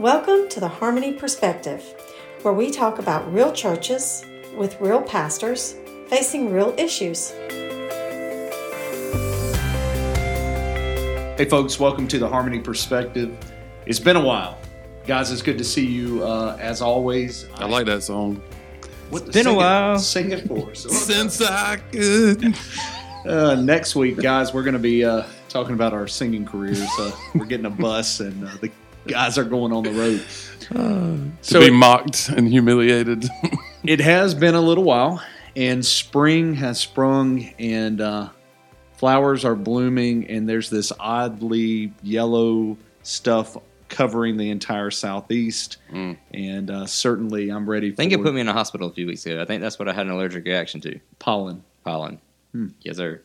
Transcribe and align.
Welcome 0.00 0.48
to 0.48 0.60
the 0.60 0.68
Harmony 0.68 1.12
Perspective, 1.12 1.84
where 2.40 2.54
we 2.54 2.70
talk 2.70 2.98
about 2.98 3.30
real 3.30 3.52
churches 3.52 4.24
with 4.56 4.80
real 4.80 5.02
pastors 5.02 5.74
facing 6.08 6.50
real 6.50 6.74
issues. 6.78 7.32
Hey, 11.36 11.44
folks, 11.50 11.78
welcome 11.78 12.08
to 12.08 12.18
the 12.18 12.26
Harmony 12.26 12.60
Perspective. 12.60 13.36
It's 13.84 14.00
been 14.00 14.16
a 14.16 14.24
while. 14.24 14.56
Guys, 15.06 15.30
it's 15.30 15.42
good 15.42 15.58
to 15.58 15.64
see 15.64 15.84
you 15.84 16.24
uh, 16.24 16.56
as 16.58 16.80
always. 16.80 17.46
I 17.56 17.66
like 17.66 17.84
that 17.84 18.02
song. 18.02 18.40
What, 19.10 19.26
been 19.26 19.30
a 19.30 19.42
sing 19.42 19.52
it- 19.52 19.56
while. 19.56 19.98
Sing 19.98 20.30
it 20.30 20.48
for 20.48 20.70
us. 20.70 20.80
Since 21.06 21.42
I 21.42 21.76
could. 21.92 22.54
Uh, 23.26 23.54
next 23.54 23.94
week, 23.94 24.16
guys, 24.16 24.54
we're 24.54 24.62
going 24.62 24.72
to 24.72 24.78
be 24.78 25.04
uh, 25.04 25.24
talking 25.50 25.74
about 25.74 25.92
our 25.92 26.08
singing 26.08 26.46
careers. 26.46 26.88
Uh, 26.98 27.12
we're 27.34 27.44
getting 27.44 27.66
a 27.66 27.70
bus, 27.70 28.20
and 28.20 28.42
uh, 28.48 28.50
the 28.62 28.70
guys 29.06 29.38
are 29.38 29.44
going 29.44 29.72
on 29.72 29.84
the 29.84 29.92
road. 29.92 30.24
To 30.70 31.32
So 31.40 31.58
be 31.58 31.66
it, 31.66 31.72
mocked 31.72 32.28
and 32.28 32.46
humiliated. 32.46 33.24
it 33.84 33.98
has 34.00 34.34
been 34.36 34.54
a 34.54 34.60
little 34.60 34.84
while, 34.84 35.20
and 35.56 35.84
spring 35.84 36.54
has 36.54 36.78
sprung, 36.78 37.42
and 37.58 38.00
uh, 38.00 38.28
flowers 38.92 39.44
are 39.44 39.56
blooming, 39.56 40.28
and 40.30 40.48
there's 40.48 40.70
this 40.70 40.92
oddly 41.00 41.92
yellow 42.04 42.76
stuff 43.02 43.56
covering 43.88 44.36
the 44.36 44.50
entire 44.50 44.92
southeast. 44.92 45.78
Mm. 45.92 46.16
And 46.32 46.70
uh, 46.70 46.86
certainly, 46.86 47.48
I'm 47.50 47.68
ready 47.68 47.90
I 47.90 47.94
think 47.96 48.12
it 48.12 48.22
put 48.22 48.32
me 48.32 48.40
in 48.40 48.46
a 48.46 48.52
hospital 48.52 48.88
a 48.88 48.92
few 48.92 49.08
weeks 49.08 49.26
ago. 49.26 49.42
I 49.42 49.46
think 49.46 49.62
that's 49.62 49.78
what 49.78 49.88
I 49.88 49.92
had 49.92 50.06
an 50.06 50.12
allergic 50.12 50.44
reaction 50.44 50.80
to. 50.82 51.00
pollen. 51.18 51.64
Pollen. 51.84 52.20
Hmm. 52.52 52.68
Yes, 52.82 52.98
sir. 52.98 53.22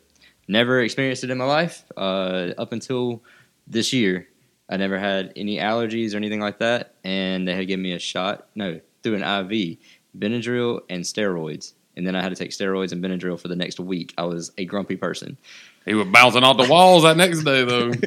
Never 0.48 0.80
experienced 0.80 1.22
it 1.22 1.30
in 1.30 1.38
my 1.38 1.44
life. 1.44 1.84
Uh, 1.96 2.48
up 2.58 2.72
until 2.72 3.22
this 3.68 3.92
year, 3.92 4.26
I 4.68 4.76
never 4.76 4.98
had 4.98 5.32
any 5.36 5.56
allergies 5.58 6.14
or 6.14 6.16
anything 6.16 6.40
like 6.40 6.58
that. 6.58 6.94
And 7.04 7.46
they 7.46 7.54
had 7.54 7.66
given 7.68 7.82
me 7.82 7.92
a 7.92 7.98
shot, 7.98 8.46
no, 8.54 8.80
through 9.02 9.14
an 9.16 9.22
IV, 9.50 9.78
Benadryl 10.18 10.80
and 10.90 11.04
steroids. 11.04 11.72
And 11.96 12.06
then 12.06 12.14
I 12.16 12.20
had 12.22 12.30
to 12.30 12.36
take 12.36 12.50
steroids 12.50 12.92
and 12.92 13.02
Benadryl 13.02 13.40
for 13.40 13.48
the 13.48 13.56
next 13.56 13.78
week. 13.80 14.12
I 14.18 14.24
was 14.24 14.52
a 14.58 14.64
grumpy 14.64 14.96
person. 14.96 15.36
he 15.84 15.94
was 15.94 16.08
bouncing 16.08 16.42
off 16.42 16.56
the 16.58 16.68
walls 16.70 17.04
that 17.04 17.16
next 17.16 17.42
day, 17.44 17.64
though. 17.64 17.92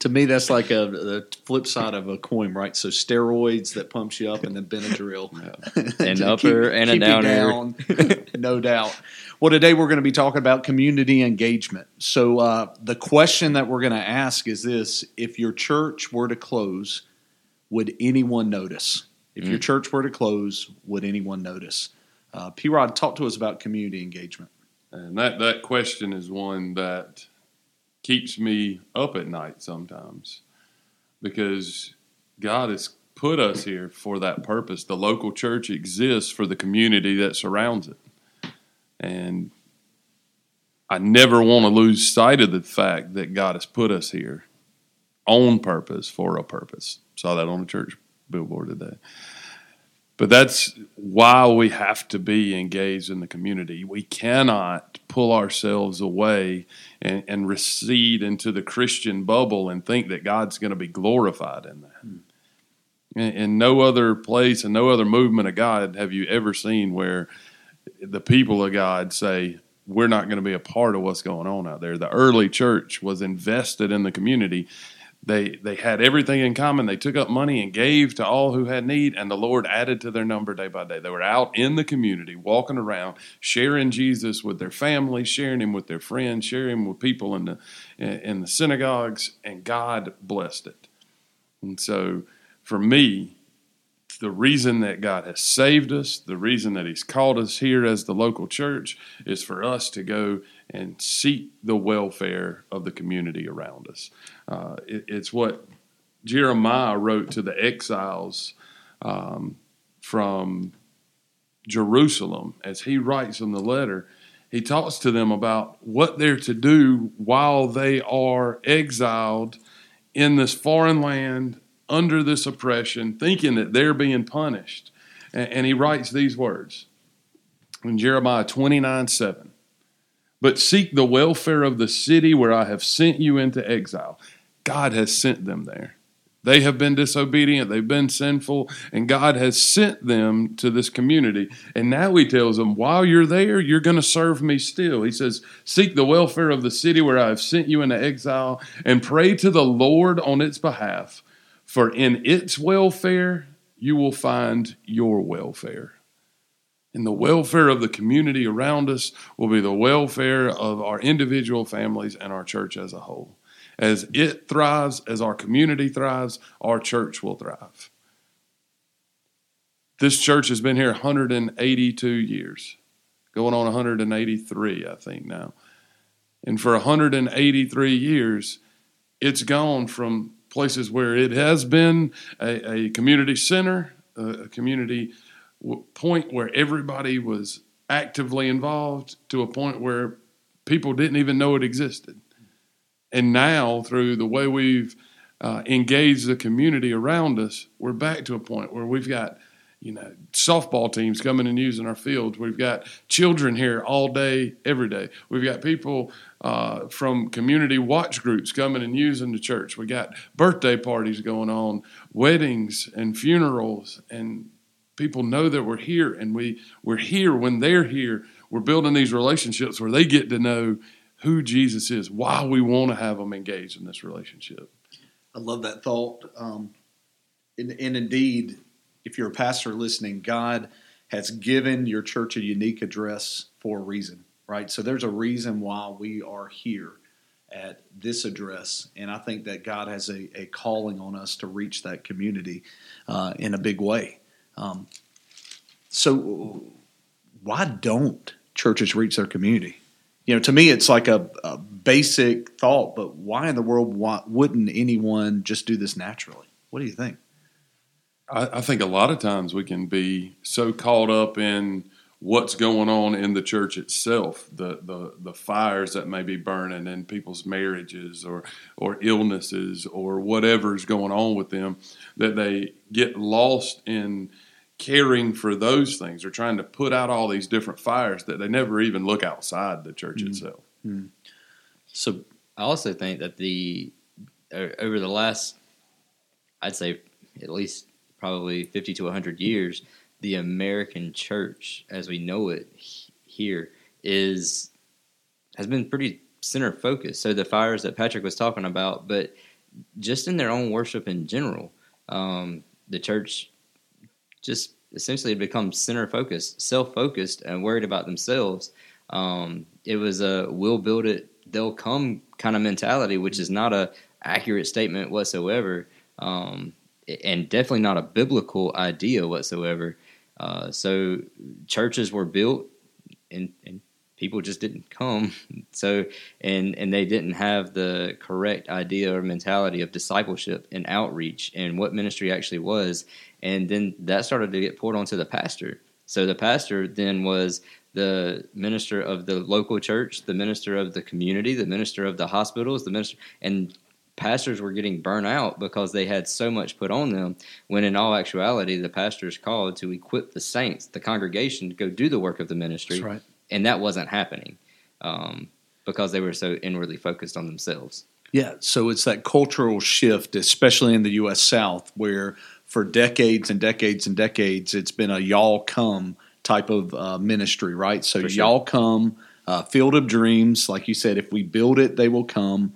To 0.00 0.08
me, 0.08 0.24
that's 0.24 0.48
like 0.48 0.70
a 0.70 0.86
the 0.86 1.26
flip 1.44 1.66
side 1.66 1.92
of 1.92 2.08
a 2.08 2.16
coin, 2.16 2.54
right? 2.54 2.74
So 2.74 2.88
steroids 2.88 3.74
that 3.74 3.90
pumps 3.90 4.18
you 4.18 4.32
up, 4.32 4.44
and 4.44 4.56
then 4.56 4.64
Benadryl, 4.64 5.30
An 6.00 6.16
To 6.16 6.32
upper 6.32 6.70
and 6.70 6.88
a 6.88 6.98
downer. 6.98 7.28
down. 7.28 7.74
no 8.38 8.60
doubt. 8.60 8.98
Well, 9.38 9.50
today 9.50 9.74
we're 9.74 9.86
going 9.86 9.96
to 9.96 10.02
be 10.02 10.12
talking 10.12 10.38
about 10.38 10.62
community 10.62 11.22
engagement. 11.22 11.86
So 11.98 12.38
uh, 12.38 12.74
the 12.82 12.96
question 12.96 13.54
that 13.54 13.66
we're 13.66 13.80
going 13.80 13.92
to 13.92 13.98
ask 13.98 14.48
is 14.48 14.62
this: 14.62 15.04
If 15.16 15.38
your 15.38 15.52
church 15.52 16.12
were 16.12 16.28
to 16.28 16.36
close, 16.36 17.02
would 17.70 17.94
anyone 18.00 18.50
notice? 18.50 19.04
If 19.34 19.48
your 19.48 19.58
church 19.58 19.90
were 19.90 20.02
to 20.02 20.10
close, 20.10 20.70
would 20.86 21.04
anyone 21.04 21.40
notice? 21.40 21.90
Uh, 22.34 22.50
P. 22.50 22.68
Rod, 22.68 22.94
talk 22.94 23.16
to 23.16 23.26
us 23.26 23.36
about 23.36 23.58
community 23.58 24.02
engagement. 24.02 24.50
And 24.92 25.16
that, 25.18 25.38
that 25.38 25.62
question 25.62 26.12
is 26.12 26.30
one 26.30 26.74
that 26.74 27.26
keeps 28.02 28.38
me 28.38 28.80
up 28.94 29.16
at 29.16 29.28
night 29.28 29.62
sometimes 29.62 30.42
because 31.22 31.94
God 32.38 32.70
has 32.70 32.90
put 33.14 33.38
us 33.38 33.64
here 33.64 33.88
for 33.88 34.18
that 34.18 34.42
purpose. 34.42 34.84
The 34.84 34.96
local 34.96 35.32
church 35.32 35.70
exists 35.70 36.30
for 36.30 36.46
the 36.46 36.56
community 36.56 37.14
that 37.16 37.36
surrounds 37.36 37.88
it. 37.88 37.98
And 39.00 39.50
I 40.88 40.98
never 40.98 41.42
want 41.42 41.64
to 41.64 41.68
lose 41.68 42.12
sight 42.12 42.40
of 42.40 42.52
the 42.52 42.60
fact 42.60 43.14
that 43.14 43.32
God 43.32 43.56
has 43.56 43.64
put 43.64 43.90
us 43.90 44.10
here 44.10 44.44
on 45.26 45.58
purpose 45.58 46.08
for 46.08 46.36
a 46.36 46.44
purpose. 46.44 46.98
Saw 47.16 47.34
that 47.36 47.48
on 47.48 47.60
the 47.60 47.66
church 47.66 47.96
billboard 48.28 48.68
today. 48.68 48.96
But 50.16 50.28
that's 50.28 50.78
why 50.96 51.46
we 51.46 51.70
have 51.70 52.06
to 52.08 52.18
be 52.18 52.54
engaged 52.54 53.08
in 53.08 53.20
the 53.20 53.26
community. 53.26 53.84
We 53.84 54.02
cannot 54.02 54.98
pull 55.08 55.32
ourselves 55.32 56.02
away 56.02 56.66
and, 57.00 57.24
and 57.26 57.48
recede 57.48 58.22
into 58.22 58.52
the 58.52 58.60
Christian 58.60 59.24
bubble 59.24 59.70
and 59.70 59.82
think 59.82 60.08
that 60.08 60.22
God's 60.22 60.58
going 60.58 60.72
to 60.72 60.76
be 60.76 60.88
glorified 60.88 61.64
in 61.64 61.80
that. 61.80 62.00
Hmm. 62.02 62.16
In, 63.16 63.32
in 63.32 63.58
no 63.58 63.80
other 63.80 64.14
place 64.14 64.62
and 64.62 64.74
no 64.74 64.90
other 64.90 65.06
movement 65.06 65.48
of 65.48 65.54
God 65.54 65.96
have 65.96 66.12
you 66.12 66.26
ever 66.26 66.52
seen 66.52 66.92
where 66.92 67.26
the 68.00 68.20
people 68.20 68.64
of 68.64 68.72
God 68.72 69.12
say, 69.12 69.58
We're 69.86 70.08
not 70.08 70.26
going 70.26 70.36
to 70.36 70.42
be 70.42 70.52
a 70.52 70.58
part 70.58 70.94
of 70.94 71.02
what's 71.02 71.22
going 71.22 71.46
on 71.46 71.66
out 71.66 71.80
there. 71.80 71.98
The 71.98 72.08
early 72.08 72.48
church 72.48 73.02
was 73.02 73.22
invested 73.22 73.92
in 73.92 74.02
the 74.02 74.12
community 74.12 74.68
they 75.22 75.56
they 75.62 75.74
had 75.74 76.00
everything 76.00 76.40
in 76.40 76.54
common. 76.54 76.86
They 76.86 76.96
took 76.96 77.16
up 77.16 77.28
money 77.28 77.62
and 77.62 77.72
gave 77.72 78.14
to 78.14 78.26
all 78.26 78.54
who 78.54 78.64
had 78.66 78.86
need, 78.86 79.14
and 79.14 79.30
the 79.30 79.36
Lord 79.36 79.66
added 79.66 80.00
to 80.02 80.10
their 80.10 80.24
number 80.24 80.54
day 80.54 80.68
by 80.68 80.84
day. 80.84 80.98
They 80.98 81.10
were 81.10 81.22
out 81.22 81.56
in 81.56 81.76
the 81.76 81.84
community, 81.84 82.36
walking 82.36 82.78
around, 82.78 83.16
sharing 83.38 83.90
Jesus 83.90 84.42
with 84.42 84.58
their 84.58 84.70
family, 84.70 85.24
sharing 85.24 85.60
Him 85.60 85.74
with 85.74 85.88
their 85.88 86.00
friends, 86.00 86.46
sharing 86.46 86.78
Him 86.78 86.86
with 86.86 87.00
people 87.00 87.36
in 87.36 87.44
the 87.44 87.58
in 87.98 88.40
the 88.40 88.46
synagogues, 88.46 89.32
and 89.44 89.62
God 89.62 90.14
blessed 90.22 90.66
it. 90.66 90.88
And 91.60 91.78
so, 91.78 92.22
for 92.62 92.78
me, 92.78 93.36
the 94.18 94.30
reason 94.30 94.80
that 94.80 95.00
God 95.00 95.26
has 95.26 95.40
saved 95.40 95.92
us, 95.92 96.18
the 96.18 96.36
reason 96.36 96.72
that 96.74 96.86
He's 96.86 97.02
called 97.02 97.38
us 97.38 97.58
here 97.58 97.84
as 97.84 98.04
the 98.04 98.14
local 98.14 98.46
church, 98.46 98.98
is 99.26 99.42
for 99.42 99.62
us 99.62 99.90
to 99.90 100.02
go 100.02 100.40
and 100.68 101.00
seek 101.00 101.50
the 101.62 101.76
welfare 101.76 102.64
of 102.70 102.84
the 102.84 102.90
community 102.90 103.48
around 103.48 103.88
us. 103.88 104.10
Uh, 104.48 104.76
it, 104.86 105.04
it's 105.08 105.32
what 105.32 105.66
Jeremiah 106.24 106.96
wrote 106.96 107.30
to 107.32 107.42
the 107.42 107.54
exiles 107.62 108.54
um, 109.02 109.56
from 110.00 110.72
Jerusalem 111.68 112.54
as 112.64 112.82
he 112.82 112.98
writes 112.98 113.40
in 113.40 113.52
the 113.52 113.60
letter. 113.60 114.08
He 114.50 114.60
talks 114.60 114.98
to 114.98 115.10
them 115.10 115.30
about 115.30 115.78
what 115.80 116.18
they're 116.18 116.36
to 116.36 116.54
do 116.54 117.12
while 117.16 117.68
they 117.68 118.00
are 118.00 118.60
exiled 118.64 119.58
in 120.12 120.36
this 120.36 120.52
foreign 120.52 121.00
land 121.00 121.60
under 121.90 122.22
this 122.22 122.46
oppression, 122.46 123.18
thinking 123.18 123.56
that 123.56 123.72
they're 123.72 123.94
being 123.94 124.24
punished. 124.24 124.92
And, 125.32 125.52
and 125.52 125.66
he 125.66 125.74
writes 125.74 126.10
these 126.10 126.36
words 126.36 126.86
in 127.84 127.98
Jeremiah 127.98 128.44
29 128.44 129.08
7. 129.08 129.50
But 130.40 130.58
seek 130.58 130.94
the 130.94 131.04
welfare 131.04 131.62
of 131.62 131.76
the 131.76 131.88
city 131.88 132.32
where 132.32 132.52
I 132.52 132.64
have 132.64 132.82
sent 132.82 133.20
you 133.20 133.36
into 133.36 133.68
exile. 133.68 134.18
God 134.64 134.92
has 134.94 135.16
sent 135.16 135.44
them 135.44 135.64
there. 135.64 135.96
They 136.42 136.60
have 136.60 136.78
been 136.78 136.94
disobedient, 136.94 137.68
they've 137.68 137.86
been 137.86 138.08
sinful, 138.08 138.70
and 138.92 139.06
God 139.06 139.36
has 139.36 139.60
sent 139.60 140.06
them 140.06 140.56
to 140.56 140.70
this 140.70 140.88
community. 140.88 141.50
And 141.74 141.90
now 141.90 142.14
He 142.14 142.26
tells 142.26 142.56
them, 142.56 142.76
while 142.76 143.04
you're 143.04 143.26
there, 143.26 143.60
you're 143.60 143.80
going 143.80 143.96
to 143.96 144.02
serve 144.02 144.40
me 144.40 144.58
still. 144.58 145.02
He 145.02 145.10
says, 145.10 145.42
Seek 145.64 145.94
the 145.94 146.04
welfare 146.04 146.48
of 146.48 146.62
the 146.62 146.70
city 146.70 147.02
where 147.02 147.18
I 147.18 147.28
have 147.28 147.42
sent 147.42 147.68
you 147.68 147.82
into 147.82 148.02
exile, 148.02 148.60
and 148.86 149.02
pray 149.02 149.36
to 149.36 149.50
the 149.50 149.64
Lord 149.64 150.18
on 150.20 150.40
its 150.40 150.56
behalf, 150.56 151.22
for 151.70 151.88
in 151.88 152.20
its 152.26 152.58
welfare 152.58 153.46
you 153.76 153.94
will 153.94 154.10
find 154.10 154.74
your 154.84 155.20
welfare. 155.20 155.92
And 156.92 157.06
the 157.06 157.12
welfare 157.12 157.68
of 157.68 157.80
the 157.80 157.88
community 157.88 158.44
around 158.44 158.90
us 158.90 159.12
will 159.36 159.46
be 159.46 159.60
the 159.60 159.72
welfare 159.72 160.48
of 160.48 160.82
our 160.82 160.98
individual 160.98 161.64
families 161.64 162.16
and 162.16 162.32
our 162.32 162.42
church 162.42 162.76
as 162.76 162.92
a 162.92 162.98
whole. 162.98 163.36
As 163.78 164.08
it 164.12 164.48
thrives, 164.48 165.00
as 165.06 165.20
our 165.20 165.32
community 165.32 165.88
thrives, 165.88 166.40
our 166.60 166.80
church 166.80 167.22
will 167.22 167.36
thrive. 167.36 167.88
This 170.00 170.18
church 170.18 170.48
has 170.48 170.60
been 170.60 170.74
here 170.74 170.90
182 170.90 172.08
years, 172.08 172.78
going 173.32 173.54
on 173.54 173.66
183, 173.66 174.88
I 174.88 174.96
think 174.96 175.24
now. 175.24 175.54
And 176.42 176.60
for 176.60 176.72
183 176.72 177.94
years, 177.94 178.58
it's 179.20 179.44
gone 179.44 179.86
from 179.86 180.32
places 180.50 180.90
where 180.90 181.16
it 181.16 181.32
has 181.32 181.64
been 181.64 182.12
a, 182.40 182.72
a 182.72 182.90
community 182.90 183.36
center, 183.36 183.94
a, 184.16 184.26
a 184.28 184.48
community 184.48 185.12
point 185.94 186.32
where 186.32 186.50
everybody 186.54 187.18
was 187.18 187.60
actively 187.88 188.48
involved, 188.48 189.16
to 189.28 189.42
a 189.42 189.46
point 189.46 189.80
where 189.80 190.16
people 190.64 190.92
didn't 190.92 191.16
even 191.16 191.38
know 191.38 191.56
it 191.56 191.64
existed. 191.64 192.20
And 193.12 193.32
now, 193.32 193.82
through 193.82 194.16
the 194.16 194.26
way 194.26 194.46
we've 194.46 194.94
uh, 195.40 195.62
engaged 195.66 196.26
the 196.26 196.36
community 196.36 196.92
around 196.92 197.38
us, 197.38 197.66
we're 197.78 197.92
back 197.92 198.24
to 198.26 198.34
a 198.34 198.40
point 198.40 198.72
where 198.72 198.86
we've 198.86 199.08
got, 199.08 199.38
you 199.80 199.92
know, 199.92 200.14
softball 200.32 200.92
teams 200.92 201.20
coming 201.20 201.46
and 201.46 201.58
using 201.58 201.86
our 201.86 201.96
fields. 201.96 202.38
We've 202.38 202.58
got 202.58 202.86
children 203.08 203.56
here 203.56 203.80
all 203.80 204.08
day, 204.08 204.54
every 204.64 204.88
day. 204.88 205.08
We've 205.28 205.44
got 205.44 205.60
people 205.60 206.12
uh, 206.40 206.88
from 206.88 207.28
community 207.28 207.78
watch 207.78 208.22
groups 208.22 208.52
coming 208.52 208.82
and 208.82 208.96
using 208.96 209.32
the 209.32 209.38
church. 209.38 209.76
We 209.76 209.86
got 209.86 210.14
birthday 210.34 210.76
parties 210.76 211.20
going 211.20 211.50
on, 211.50 211.82
weddings 212.12 212.88
and 212.94 213.16
funerals, 213.16 214.00
and 214.10 214.50
people 214.96 215.22
know 215.22 215.48
that 215.48 215.64
we're 215.64 215.76
here, 215.76 216.12
and 216.12 216.34
we 216.34 216.60
we're 216.82 216.96
here 216.96 217.34
when 217.34 217.60
they're 217.60 217.84
here. 217.84 218.24
We're 218.48 218.60
building 218.60 218.94
these 218.94 219.12
relationships 219.12 219.80
where 219.80 219.90
they 219.90 220.04
get 220.04 220.28
to 220.30 220.38
know 220.38 220.78
who 221.22 221.42
Jesus 221.42 221.90
is, 221.90 222.10
why 222.10 222.44
we 222.44 222.60
want 222.60 222.90
to 222.90 222.96
have 222.96 223.18
them 223.18 223.32
engaged 223.32 223.78
in 223.78 223.86
this 223.86 224.02
relationship. 224.02 224.70
I 225.34 225.38
love 225.38 225.62
that 225.62 225.84
thought. 225.84 226.24
Um, 226.36 226.70
and, 227.58 227.72
and 227.78 227.96
indeed, 227.96 228.58
if 229.04 229.18
you're 229.18 229.28
a 229.28 229.32
pastor 229.32 229.74
listening, 229.74 230.22
God 230.22 230.68
has 231.08 231.30
given 231.30 231.86
your 231.86 232.02
church 232.02 232.36
a 232.36 232.40
unique 232.40 232.82
address 232.82 233.46
for 233.60 233.78
a 233.78 233.82
reason, 233.82 234.24
right? 234.50 234.68
So 234.68 234.82
there's 234.82 235.04
a 235.04 235.08
reason 235.08 235.60
why 235.60 235.94
we 235.96 236.22
are 236.22 236.48
here 236.48 236.94
at 237.52 237.82
this 237.96 238.24
address, 238.24 238.88
and 238.96 239.08
I 239.08 239.18
think 239.18 239.44
that 239.44 239.62
God 239.62 239.86
has 239.86 240.08
a, 240.08 240.28
a 240.34 240.46
calling 240.46 241.00
on 241.00 241.14
us 241.14 241.36
to 241.36 241.46
reach 241.46 241.84
that 241.84 242.02
community 242.02 242.64
uh, 243.06 243.32
in 243.38 243.54
a 243.54 243.58
big 243.58 243.80
way. 243.80 244.18
Um, 244.56 244.88
so, 245.88 246.64
why 247.44 247.64
don't 247.64 248.34
churches 248.56 248.96
reach 248.96 249.16
their 249.16 249.26
community? 249.26 249.76
You 250.26 250.34
know, 250.34 250.40
to 250.40 250.52
me, 250.52 250.70
it's 250.70 250.88
like 250.88 251.06
a, 251.06 251.30
a 251.44 251.56
basic 251.56 252.58
thought, 252.60 252.96
but 252.96 253.14
why 253.14 253.48
in 253.48 253.54
the 253.54 253.62
world 253.62 253.94
why, 253.94 254.20
wouldn't 254.26 254.68
anyone 254.72 255.44
just 255.44 255.64
do 255.66 255.76
this 255.76 255.96
naturally? 255.96 256.48
What 256.70 256.80
do 256.80 256.86
you 256.86 256.92
think? 256.92 257.18
I, 258.28 258.58
I 258.58 258.60
think 258.60 258.80
a 258.80 258.86
lot 258.86 259.10
of 259.10 259.20
times 259.20 259.54
we 259.54 259.64
can 259.64 259.86
be 259.86 260.36
so 260.42 260.72
caught 260.72 261.10
up 261.10 261.38
in 261.38 261.84
what's 262.20 262.54
going 262.54 262.88
on 262.88 263.14
in 263.14 263.32
the 263.32 263.42
church 263.42 263.78
itself, 263.78 264.48
the, 264.52 264.78
the, 264.82 265.14
the 265.18 265.32
fires 265.32 265.94
that 265.94 266.06
may 266.06 266.22
be 266.22 266.36
burning 266.36 266.86
in 266.86 267.04
people's 267.04 267.46
marriages 267.46 268.24
or, 268.24 268.44
or 268.76 268.98
illnesses 269.00 269.86
or 269.86 270.20
whatever's 270.20 270.84
going 270.84 271.10
on 271.10 271.34
with 271.34 271.48
them, 271.48 271.78
that 272.18 272.36
they 272.36 272.74
get 272.92 273.16
lost 273.16 273.80
in 273.86 274.30
caring 274.76 275.32
for 275.32 275.54
those 275.54 275.96
things 275.96 276.24
or 276.24 276.30
trying 276.30 276.58
to 276.58 276.62
put 276.62 276.92
out 276.92 277.10
all 277.10 277.26
these 277.26 277.46
different 277.46 277.80
fires 277.80 278.24
that 278.24 278.38
they 278.38 278.48
never 278.48 278.80
even 278.80 279.04
look 279.04 279.24
outside 279.24 279.82
the 279.82 279.92
church 279.92 280.18
mm-hmm. 280.18 280.28
itself. 280.28 280.60
Mm-hmm. 280.86 281.06
So 281.86 282.20
I 282.56 282.62
also 282.62 282.92
think 282.92 283.20
that 283.20 283.38
the 283.38 283.92
over 284.52 284.98
the 284.98 285.08
last, 285.08 285.56
I'd 286.60 286.76
say 286.76 287.00
at 287.40 287.48
least 287.48 287.86
probably 288.18 288.64
50 288.64 288.94
to 288.94 289.04
100 289.04 289.40
years, 289.40 289.82
the 290.20 290.34
American 290.34 291.12
church, 291.12 291.84
as 291.90 292.08
we 292.08 292.18
know 292.18 292.50
it 292.50 292.68
here, 293.24 293.70
is 294.02 294.70
has 295.56 295.66
been 295.66 295.88
pretty 295.88 296.20
center 296.40 296.72
focused. 296.72 297.22
So 297.22 297.32
the 297.32 297.44
fires 297.44 297.82
that 297.82 297.96
Patrick 297.96 298.24
was 298.24 298.34
talking 298.34 298.64
about, 298.64 299.08
but 299.08 299.34
just 299.98 300.28
in 300.28 300.36
their 300.36 300.50
own 300.50 300.70
worship 300.70 301.08
in 301.08 301.26
general, 301.26 301.72
um, 302.08 302.64
the 302.88 302.98
church 302.98 303.50
just 304.42 304.74
essentially 304.94 305.34
become 305.34 305.72
center 305.72 306.06
focused, 306.08 306.60
self 306.60 306.94
focused, 306.94 307.42
and 307.42 307.62
worried 307.62 307.84
about 307.84 308.06
themselves. 308.06 308.72
Um, 309.10 309.66
it 309.84 309.96
was 309.96 310.20
a 310.20 310.48
"we'll 310.50 310.78
build 310.78 311.06
it, 311.06 311.30
they'll 311.52 311.74
come" 311.74 312.22
kind 312.38 312.56
of 312.56 312.62
mentality, 312.62 313.18
which 313.18 313.38
is 313.38 313.50
not 313.50 313.72
a 313.72 313.92
accurate 314.24 314.66
statement 314.66 315.10
whatsoever. 315.10 315.88
Um, 316.18 316.74
and 317.24 317.48
definitely 317.48 317.80
not 317.80 317.96
a 317.96 318.02
biblical 318.02 318.72
idea 318.76 319.26
whatsoever. 319.26 319.96
Uh, 320.40 320.70
so 320.70 321.18
churches 321.66 322.10
were 322.10 322.24
built, 322.24 322.66
and, 323.30 323.52
and 323.66 323.82
people 324.16 324.40
just 324.40 324.60
didn't 324.60 324.88
come. 324.90 325.32
So 325.72 326.04
and 326.40 326.76
and 326.76 326.92
they 326.92 327.04
didn't 327.04 327.34
have 327.34 327.74
the 327.74 328.16
correct 328.18 328.68
idea 328.68 329.14
or 329.14 329.22
mentality 329.22 329.82
of 329.82 329.92
discipleship 329.92 330.66
and 330.72 330.84
outreach 330.88 331.52
and 331.54 331.78
what 331.78 331.94
ministry 331.94 332.32
actually 332.32 332.58
was. 332.58 333.04
And 333.40 333.68
then 333.68 333.94
that 334.00 334.24
started 334.24 334.50
to 334.50 334.60
get 334.60 334.76
poured 334.76 334.96
onto 334.96 335.16
the 335.16 335.24
pastor. 335.24 335.80
So 336.06 336.26
the 336.26 336.34
pastor 336.34 336.88
then 336.88 337.22
was 337.22 337.60
the 337.94 338.48
minister 338.52 339.00
of 339.00 339.26
the 339.26 339.36
local 339.36 339.78
church, 339.78 340.22
the 340.22 340.34
minister 340.34 340.76
of 340.76 340.92
the 340.92 341.02
community, 341.02 341.54
the 341.54 341.66
minister 341.66 342.04
of 342.04 342.16
the 342.16 342.26
hospitals, 342.26 342.84
the 342.84 342.90
minister, 342.90 343.16
and 343.40 343.78
pastors 344.20 344.60
were 344.60 344.70
getting 344.70 345.00
burnt 345.00 345.26
out 345.26 345.58
because 345.58 345.92
they 345.92 346.04
had 346.04 346.28
so 346.28 346.50
much 346.50 346.78
put 346.78 346.90
on 346.90 347.08
them 347.08 347.34
when 347.68 347.84
in 347.84 347.96
all 347.96 348.14
actuality 348.14 348.76
the 348.76 348.88
pastor 348.88 349.26
is 349.26 349.38
called 349.38 349.76
to 349.76 349.90
equip 349.92 350.32
the 350.32 350.40
saints 350.40 350.86
the 350.86 351.00
congregation 351.00 351.70
to 351.70 351.74
go 351.74 351.88
do 351.88 352.08
the 352.08 352.20
work 352.20 352.38
of 352.38 352.46
the 352.46 352.54
ministry. 352.54 353.00
Right. 353.00 353.22
and 353.50 353.64
that 353.64 353.80
wasn't 353.80 354.10
happening 354.10 354.58
um, 355.00 355.48
because 355.86 356.12
they 356.12 356.20
were 356.20 356.34
so 356.34 356.54
inwardly 356.56 356.98
focused 356.98 357.38
on 357.38 357.46
themselves. 357.46 358.04
Yeah 358.32 358.56
so 358.60 358.90
it's 358.90 359.04
that 359.04 359.24
cultural 359.24 359.80
shift 359.80 360.36
especially 360.36 360.92
in 360.92 361.02
the 361.02 361.12
us 361.12 361.40
south 361.40 361.90
where 361.96 362.36
for 362.66 362.84
decades 362.84 363.48
and 363.48 363.58
decades 363.58 364.06
and 364.06 364.16
decades 364.16 364.74
it's 364.74 364.92
been 364.92 365.10
a 365.10 365.18
y'all 365.18 365.60
come 365.60 366.14
type 366.42 366.68
of 366.68 366.92
uh, 366.92 367.16
ministry 367.16 367.74
right? 367.74 368.04
So 368.04 368.20
sure. 368.20 368.28
y'all 368.28 368.60
come 368.60 369.16
uh, 369.46 369.62
field 369.62 369.94
of 369.94 370.06
dreams. 370.06 370.68
Like 370.68 370.88
you 370.88 370.94
said 370.94 371.16
if 371.16 371.32
we 371.32 371.42
build 371.42 371.78
it 371.78 371.96
they 371.96 372.10
will 372.10 372.24
come 372.24 372.74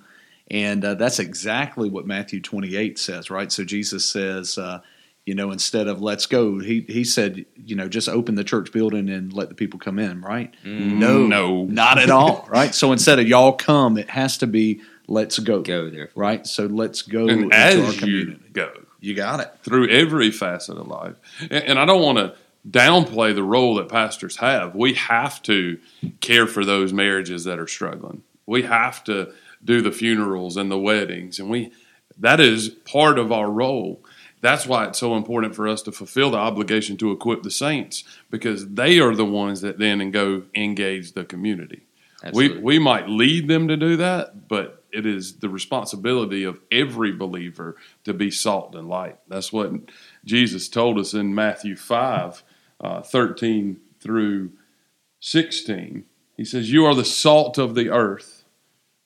and 0.54 0.84
uh, 0.84 0.94
that's 0.94 1.18
exactly 1.18 1.90
what 1.90 2.06
Matthew 2.06 2.40
28 2.40 2.96
says, 2.96 3.28
right? 3.28 3.50
So 3.50 3.64
Jesus 3.64 4.08
says, 4.08 4.56
uh, 4.56 4.82
you 5.26 5.34
know, 5.34 5.50
instead 5.50 5.88
of 5.88 6.00
let's 6.00 6.26
go, 6.26 6.60
he, 6.60 6.82
he 6.82 7.02
said, 7.02 7.44
you 7.56 7.74
know, 7.74 7.88
just 7.88 8.08
open 8.08 8.36
the 8.36 8.44
church 8.44 8.70
building 8.70 9.08
and 9.08 9.32
let 9.32 9.48
the 9.48 9.56
people 9.56 9.80
come 9.80 9.98
in, 9.98 10.20
right? 10.20 10.54
Mm, 10.64 10.98
no, 10.98 11.26
no, 11.26 11.64
not 11.64 11.98
at 11.98 12.08
all, 12.08 12.46
right? 12.50 12.72
So 12.72 12.92
instead 12.92 13.18
of 13.18 13.26
y'all 13.26 13.54
come, 13.54 13.98
it 13.98 14.08
has 14.10 14.38
to 14.38 14.46
be 14.46 14.80
let's 15.08 15.40
go. 15.40 15.60
Go 15.60 15.90
there. 15.90 16.10
Right? 16.14 16.46
So 16.46 16.66
let's 16.66 17.02
go 17.02 17.26
and 17.26 17.42
into 17.44 17.56
as 17.56 17.84
our 17.84 17.92
community. 17.92 18.40
You 18.46 18.52
go. 18.52 18.72
You 19.00 19.14
got 19.14 19.40
it. 19.40 19.52
Through 19.64 19.88
every 19.88 20.30
facet 20.30 20.78
of 20.78 20.86
life. 20.86 21.16
And, 21.40 21.64
and 21.64 21.78
I 21.80 21.84
don't 21.84 22.00
want 22.00 22.18
to 22.18 22.36
downplay 22.70 23.34
the 23.34 23.42
role 23.42 23.74
that 23.74 23.88
pastors 23.88 24.36
have. 24.36 24.76
We 24.76 24.94
have 24.94 25.42
to 25.42 25.80
care 26.20 26.46
for 26.46 26.64
those 26.64 26.92
marriages 26.92 27.42
that 27.42 27.58
are 27.58 27.66
struggling. 27.66 28.22
We 28.46 28.62
have 28.62 29.02
to 29.04 29.32
do 29.64 29.80
the 29.80 29.92
funerals 29.92 30.56
and 30.56 30.70
the 30.70 30.78
weddings. 30.78 31.38
And 31.38 31.48
we 31.48 31.72
that 32.18 32.40
is 32.40 32.68
part 32.68 33.18
of 33.18 33.32
our 33.32 33.50
role. 33.50 34.04
That's 34.40 34.66
why 34.66 34.86
it's 34.86 34.98
so 34.98 35.16
important 35.16 35.54
for 35.54 35.66
us 35.66 35.82
to 35.82 35.92
fulfill 35.92 36.30
the 36.30 36.36
obligation 36.36 36.96
to 36.98 37.12
equip 37.12 37.42
the 37.42 37.50
saints 37.50 38.04
because 38.30 38.68
they 38.68 39.00
are 39.00 39.14
the 39.14 39.24
ones 39.24 39.62
that 39.62 39.78
then 39.78 40.10
go 40.10 40.42
engage 40.54 41.12
the 41.12 41.24
community. 41.24 41.82
Absolutely. 42.22 42.58
We 42.58 42.62
we 42.62 42.78
might 42.78 43.08
lead 43.08 43.48
them 43.48 43.68
to 43.68 43.76
do 43.76 43.96
that, 43.96 44.48
but 44.48 44.84
it 44.94 45.06
is 45.06 45.36
the 45.38 45.48
responsibility 45.48 46.44
of 46.44 46.60
every 46.70 47.12
believer 47.12 47.76
to 48.04 48.14
be 48.14 48.30
salt 48.30 48.74
and 48.74 48.88
light. 48.88 49.18
That's 49.28 49.52
what 49.52 49.72
Jesus 50.24 50.68
told 50.68 50.98
us 50.98 51.14
in 51.14 51.34
Matthew 51.34 51.74
5, 51.76 52.44
uh, 52.80 53.02
13 53.02 53.80
through 54.00 54.52
16. 55.20 56.04
He 56.36 56.44
says, 56.44 56.70
You 56.70 56.86
are 56.86 56.94
the 56.94 57.04
salt 57.04 57.58
of 57.58 57.74
the 57.74 57.90
earth. 57.90 58.33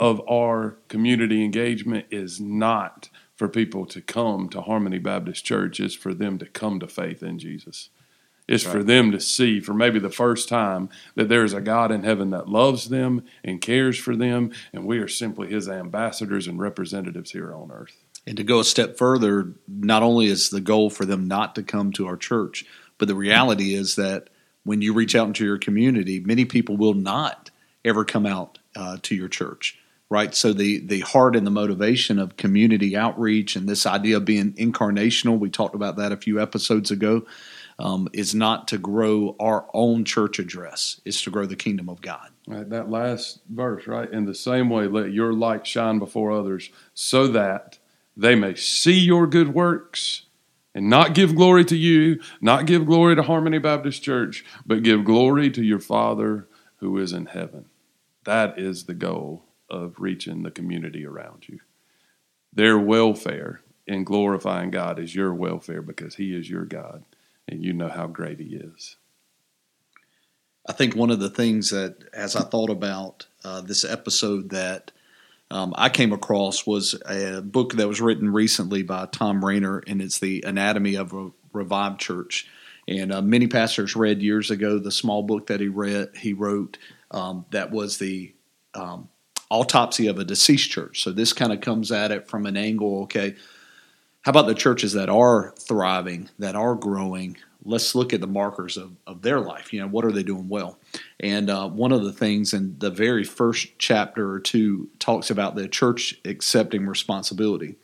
of 0.00 0.26
our 0.26 0.78
community 0.88 1.44
engagement 1.44 2.06
is 2.10 2.40
not 2.40 3.10
for 3.36 3.48
people 3.48 3.84
to 3.86 4.00
come 4.00 4.48
to 4.48 4.62
Harmony 4.62 4.98
Baptist 4.98 5.44
Church, 5.44 5.78
it's 5.78 5.94
for 5.94 6.14
them 6.14 6.38
to 6.38 6.46
come 6.46 6.80
to 6.80 6.88
faith 6.88 7.22
in 7.22 7.38
Jesus. 7.38 7.90
It's 8.48 8.64
right. 8.64 8.72
for 8.72 8.82
them 8.82 9.12
to 9.12 9.20
see, 9.20 9.60
for 9.60 9.74
maybe 9.74 9.98
the 9.98 10.10
first 10.10 10.48
time, 10.48 10.88
that 11.14 11.28
there 11.28 11.44
is 11.44 11.52
a 11.52 11.60
God 11.60 11.92
in 11.92 12.02
heaven 12.02 12.30
that 12.30 12.48
loves 12.48 12.88
them 12.88 13.22
and 13.44 13.60
cares 13.60 13.98
for 13.98 14.16
them, 14.16 14.52
and 14.72 14.86
we 14.86 14.98
are 14.98 15.06
simply 15.06 15.48
His 15.48 15.68
ambassadors 15.68 16.48
and 16.48 16.58
representatives 16.58 17.30
here 17.30 17.54
on 17.54 17.70
earth. 17.70 18.02
And 18.26 18.36
to 18.38 18.42
go 18.42 18.58
a 18.58 18.64
step 18.64 18.96
further, 18.96 19.52
not 19.68 20.02
only 20.02 20.26
is 20.26 20.50
the 20.50 20.60
goal 20.60 20.90
for 20.90 21.04
them 21.04 21.28
not 21.28 21.54
to 21.54 21.62
come 21.62 21.92
to 21.92 22.06
our 22.06 22.16
church, 22.16 22.64
but 22.98 23.06
the 23.06 23.14
reality 23.14 23.74
is 23.74 23.96
that 23.96 24.28
when 24.64 24.82
you 24.82 24.94
reach 24.94 25.14
out 25.14 25.28
into 25.28 25.44
your 25.44 25.58
community, 25.58 26.20
many 26.20 26.44
people 26.44 26.76
will 26.76 26.94
not 26.94 27.50
ever 27.84 28.04
come 28.04 28.26
out 28.26 28.58
uh, 28.74 28.96
to 29.02 29.14
your 29.14 29.28
church 29.28 29.78
right? 30.10 30.34
So 30.34 30.52
the 30.52 30.80
the 30.80 31.00
heart 31.00 31.36
and 31.36 31.46
the 31.46 31.50
motivation 31.50 32.18
of 32.18 32.36
community 32.36 32.96
outreach 32.96 33.56
and 33.56 33.68
this 33.68 33.86
idea 33.86 34.18
of 34.18 34.24
being 34.24 34.52
incarnational, 34.54 35.38
we 35.38 35.48
talked 35.48 35.76
about 35.76 35.96
that 35.96 36.12
a 36.12 36.16
few 36.16 36.40
episodes 36.40 36.90
ago, 36.90 37.24
um, 37.78 38.08
is 38.12 38.34
not 38.34 38.68
to 38.68 38.78
grow 38.78 39.36
our 39.40 39.66
own 39.72 40.04
church 40.04 40.38
address; 40.38 41.00
it's 41.04 41.22
to 41.22 41.30
grow 41.30 41.46
the 41.46 41.56
kingdom 41.56 41.88
of 41.88 42.02
God. 42.02 42.30
Right, 42.46 42.68
that 42.68 42.90
last 42.90 43.40
verse, 43.48 43.86
right? 43.86 44.10
In 44.10 44.24
the 44.24 44.34
same 44.34 44.68
way, 44.68 44.88
let 44.88 45.12
your 45.12 45.32
light 45.32 45.66
shine 45.66 45.98
before 46.00 46.32
others, 46.32 46.70
so 46.92 47.28
that 47.28 47.78
they 48.16 48.34
may 48.34 48.56
see 48.56 48.98
your 48.98 49.26
good 49.26 49.54
works. 49.54 50.26
And 50.72 50.88
not 50.88 51.16
give 51.16 51.34
glory 51.34 51.64
to 51.64 51.76
you, 51.76 52.20
not 52.40 52.64
give 52.64 52.86
glory 52.86 53.16
to 53.16 53.24
Harmony 53.24 53.58
Baptist 53.58 54.04
Church, 54.04 54.44
but 54.64 54.84
give 54.84 55.04
glory 55.04 55.50
to 55.50 55.64
your 55.64 55.80
Father 55.80 56.46
who 56.76 56.96
is 56.96 57.12
in 57.12 57.26
heaven. 57.26 57.64
That 58.22 58.56
is 58.56 58.84
the 58.84 58.94
goal 58.94 59.49
of 59.70 59.94
reaching 59.98 60.42
the 60.42 60.50
community 60.50 61.06
around 61.06 61.48
you. 61.48 61.60
Their 62.52 62.78
welfare 62.78 63.60
in 63.86 64.04
glorifying 64.04 64.70
God 64.70 64.98
is 64.98 65.14
your 65.14 65.32
welfare 65.32 65.82
because 65.82 66.16
He 66.16 66.34
is 66.34 66.50
your 66.50 66.64
God 66.64 67.04
and 67.48 67.64
you 67.64 67.72
know 67.72 67.88
how 67.88 68.06
great 68.06 68.40
He 68.40 68.56
is. 68.56 68.96
I 70.68 70.72
think 70.72 70.94
one 70.94 71.10
of 71.10 71.20
the 71.20 71.30
things 71.30 71.70
that, 71.70 72.04
as 72.12 72.36
I 72.36 72.42
thought 72.42 72.70
about 72.70 73.26
uh, 73.44 73.62
this 73.62 73.84
episode, 73.84 74.50
that 74.50 74.92
um, 75.50 75.72
I 75.76 75.88
came 75.88 76.12
across 76.12 76.66
was 76.66 76.94
a 77.08 77.40
book 77.40 77.74
that 77.74 77.88
was 77.88 78.00
written 78.00 78.32
recently 78.32 78.82
by 78.82 79.06
Tom 79.06 79.44
Rainer, 79.44 79.82
and 79.86 80.00
it's 80.00 80.18
the 80.18 80.44
Anatomy 80.46 80.96
of 80.96 81.12
a 81.12 81.30
Revived 81.52 81.98
Church. 81.98 82.46
And 82.86 83.12
uh, 83.12 83.22
many 83.22 83.46
pastors 83.46 83.96
read 83.96 84.22
years 84.22 84.50
ago 84.50 84.78
the 84.78 84.92
small 84.92 85.22
book 85.22 85.48
that 85.48 85.60
he 85.60 85.68
read. 85.68 86.10
He 86.16 86.32
wrote 86.32 86.78
um, 87.10 87.46
that 87.50 87.70
was 87.70 87.98
the 87.98 88.34
um, 88.74 89.08
autopsy 89.50 90.06
of 90.06 90.18
a 90.18 90.24
deceased 90.24 90.70
church. 90.70 91.02
So 91.02 91.12
this 91.12 91.32
kind 91.32 91.52
of 91.52 91.60
comes 91.60 91.92
at 91.92 92.10
it 92.10 92.28
from 92.28 92.46
an 92.46 92.56
angle. 92.56 93.02
Okay, 93.02 93.34
how 94.22 94.30
about 94.30 94.46
the 94.46 94.54
churches 94.54 94.92
that 94.94 95.08
are 95.08 95.52
thriving, 95.58 96.30
that 96.38 96.54
are 96.54 96.74
growing? 96.74 97.36
Let's 97.64 97.94
look 97.94 98.14
at 98.14 98.20
the 98.20 98.26
markers 98.26 98.78
of, 98.78 98.92
of 99.06 99.20
their 99.20 99.40
life. 99.40 99.72
You 99.72 99.80
know, 99.80 99.88
what 99.88 100.04
are 100.04 100.12
they 100.12 100.22
doing 100.22 100.48
well? 100.48 100.78
And 101.18 101.50
uh, 101.50 101.68
one 101.68 101.92
of 101.92 102.04
the 102.04 102.12
things 102.12 102.54
in 102.54 102.76
the 102.78 102.90
very 102.90 103.24
first 103.24 103.78
chapter 103.78 104.30
or 104.30 104.40
two 104.40 104.88
talks 104.98 105.30
about 105.30 105.56
the 105.56 105.68
church 105.68 106.18
accepting 106.24 106.86
responsibility 106.86 107.76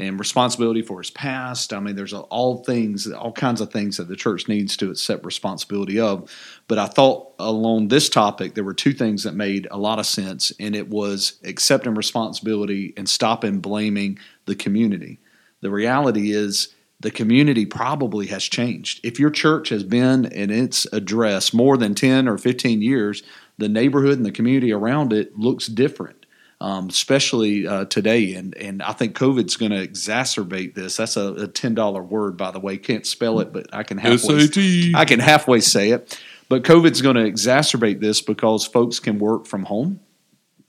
and 0.00 0.18
responsibility 0.18 0.80
for 0.82 0.98
his 0.98 1.10
past. 1.10 1.72
I 1.72 1.80
mean, 1.80 1.94
there's 1.94 2.14
all 2.14 2.64
things, 2.64 3.10
all 3.10 3.32
kinds 3.32 3.60
of 3.60 3.70
things 3.70 3.98
that 3.98 4.08
the 4.08 4.16
church 4.16 4.48
needs 4.48 4.76
to 4.78 4.90
accept 4.90 5.24
responsibility 5.24 6.00
of. 6.00 6.30
But 6.68 6.78
I 6.78 6.86
thought 6.86 7.34
along 7.38 7.88
this 7.88 8.08
topic, 8.08 8.54
there 8.54 8.64
were 8.64 8.74
two 8.74 8.92
things 8.92 9.24
that 9.24 9.34
made 9.34 9.68
a 9.70 9.78
lot 9.78 9.98
of 9.98 10.06
sense, 10.06 10.52
and 10.58 10.74
it 10.74 10.88
was 10.88 11.38
accepting 11.44 11.94
responsibility 11.94 12.94
and 12.96 13.08
stopping 13.08 13.60
blaming 13.60 14.18
the 14.46 14.54
community. 14.54 15.20
The 15.60 15.70
reality 15.70 16.32
is, 16.32 16.74
the 16.98 17.10
community 17.10 17.64
probably 17.64 18.26
has 18.26 18.44
changed. 18.44 19.00
If 19.02 19.18
your 19.18 19.30
church 19.30 19.70
has 19.70 19.82
been 19.82 20.26
in 20.26 20.50
its 20.50 20.86
address 20.92 21.54
more 21.54 21.78
than 21.78 21.94
10 21.94 22.28
or 22.28 22.36
15 22.36 22.82
years, 22.82 23.22
the 23.56 23.70
neighborhood 23.70 24.18
and 24.18 24.26
the 24.26 24.32
community 24.32 24.70
around 24.70 25.14
it 25.14 25.38
looks 25.38 25.66
different 25.66 26.19
um, 26.60 26.88
especially 26.88 27.66
uh, 27.66 27.86
today. 27.86 28.34
And 28.34 28.56
and 28.56 28.82
I 28.82 28.92
think 28.92 29.16
COVID's 29.16 29.56
going 29.56 29.72
to 29.72 29.86
exacerbate 29.86 30.74
this. 30.74 30.96
That's 30.96 31.16
a, 31.16 31.32
a 31.34 31.48
ten 31.48 31.74
dollar 31.74 32.02
word, 32.02 32.36
by 32.36 32.50
the 32.50 32.60
way. 32.60 32.76
Can't 32.76 33.06
spell 33.06 33.40
it, 33.40 33.52
but 33.52 33.66
I 33.72 33.82
can 33.82 33.98
halfway. 33.98 34.46
SAT. 34.46 34.94
I 34.94 35.04
can 35.04 35.20
halfway 35.20 35.60
say 35.60 35.90
it. 35.90 36.20
But 36.48 36.64
COVID's 36.64 37.00
going 37.00 37.16
to 37.16 37.22
exacerbate 37.22 38.00
this 38.00 38.20
because 38.20 38.66
folks 38.66 38.98
can 38.98 39.18
work 39.18 39.46
from 39.46 39.64
home. 39.64 40.00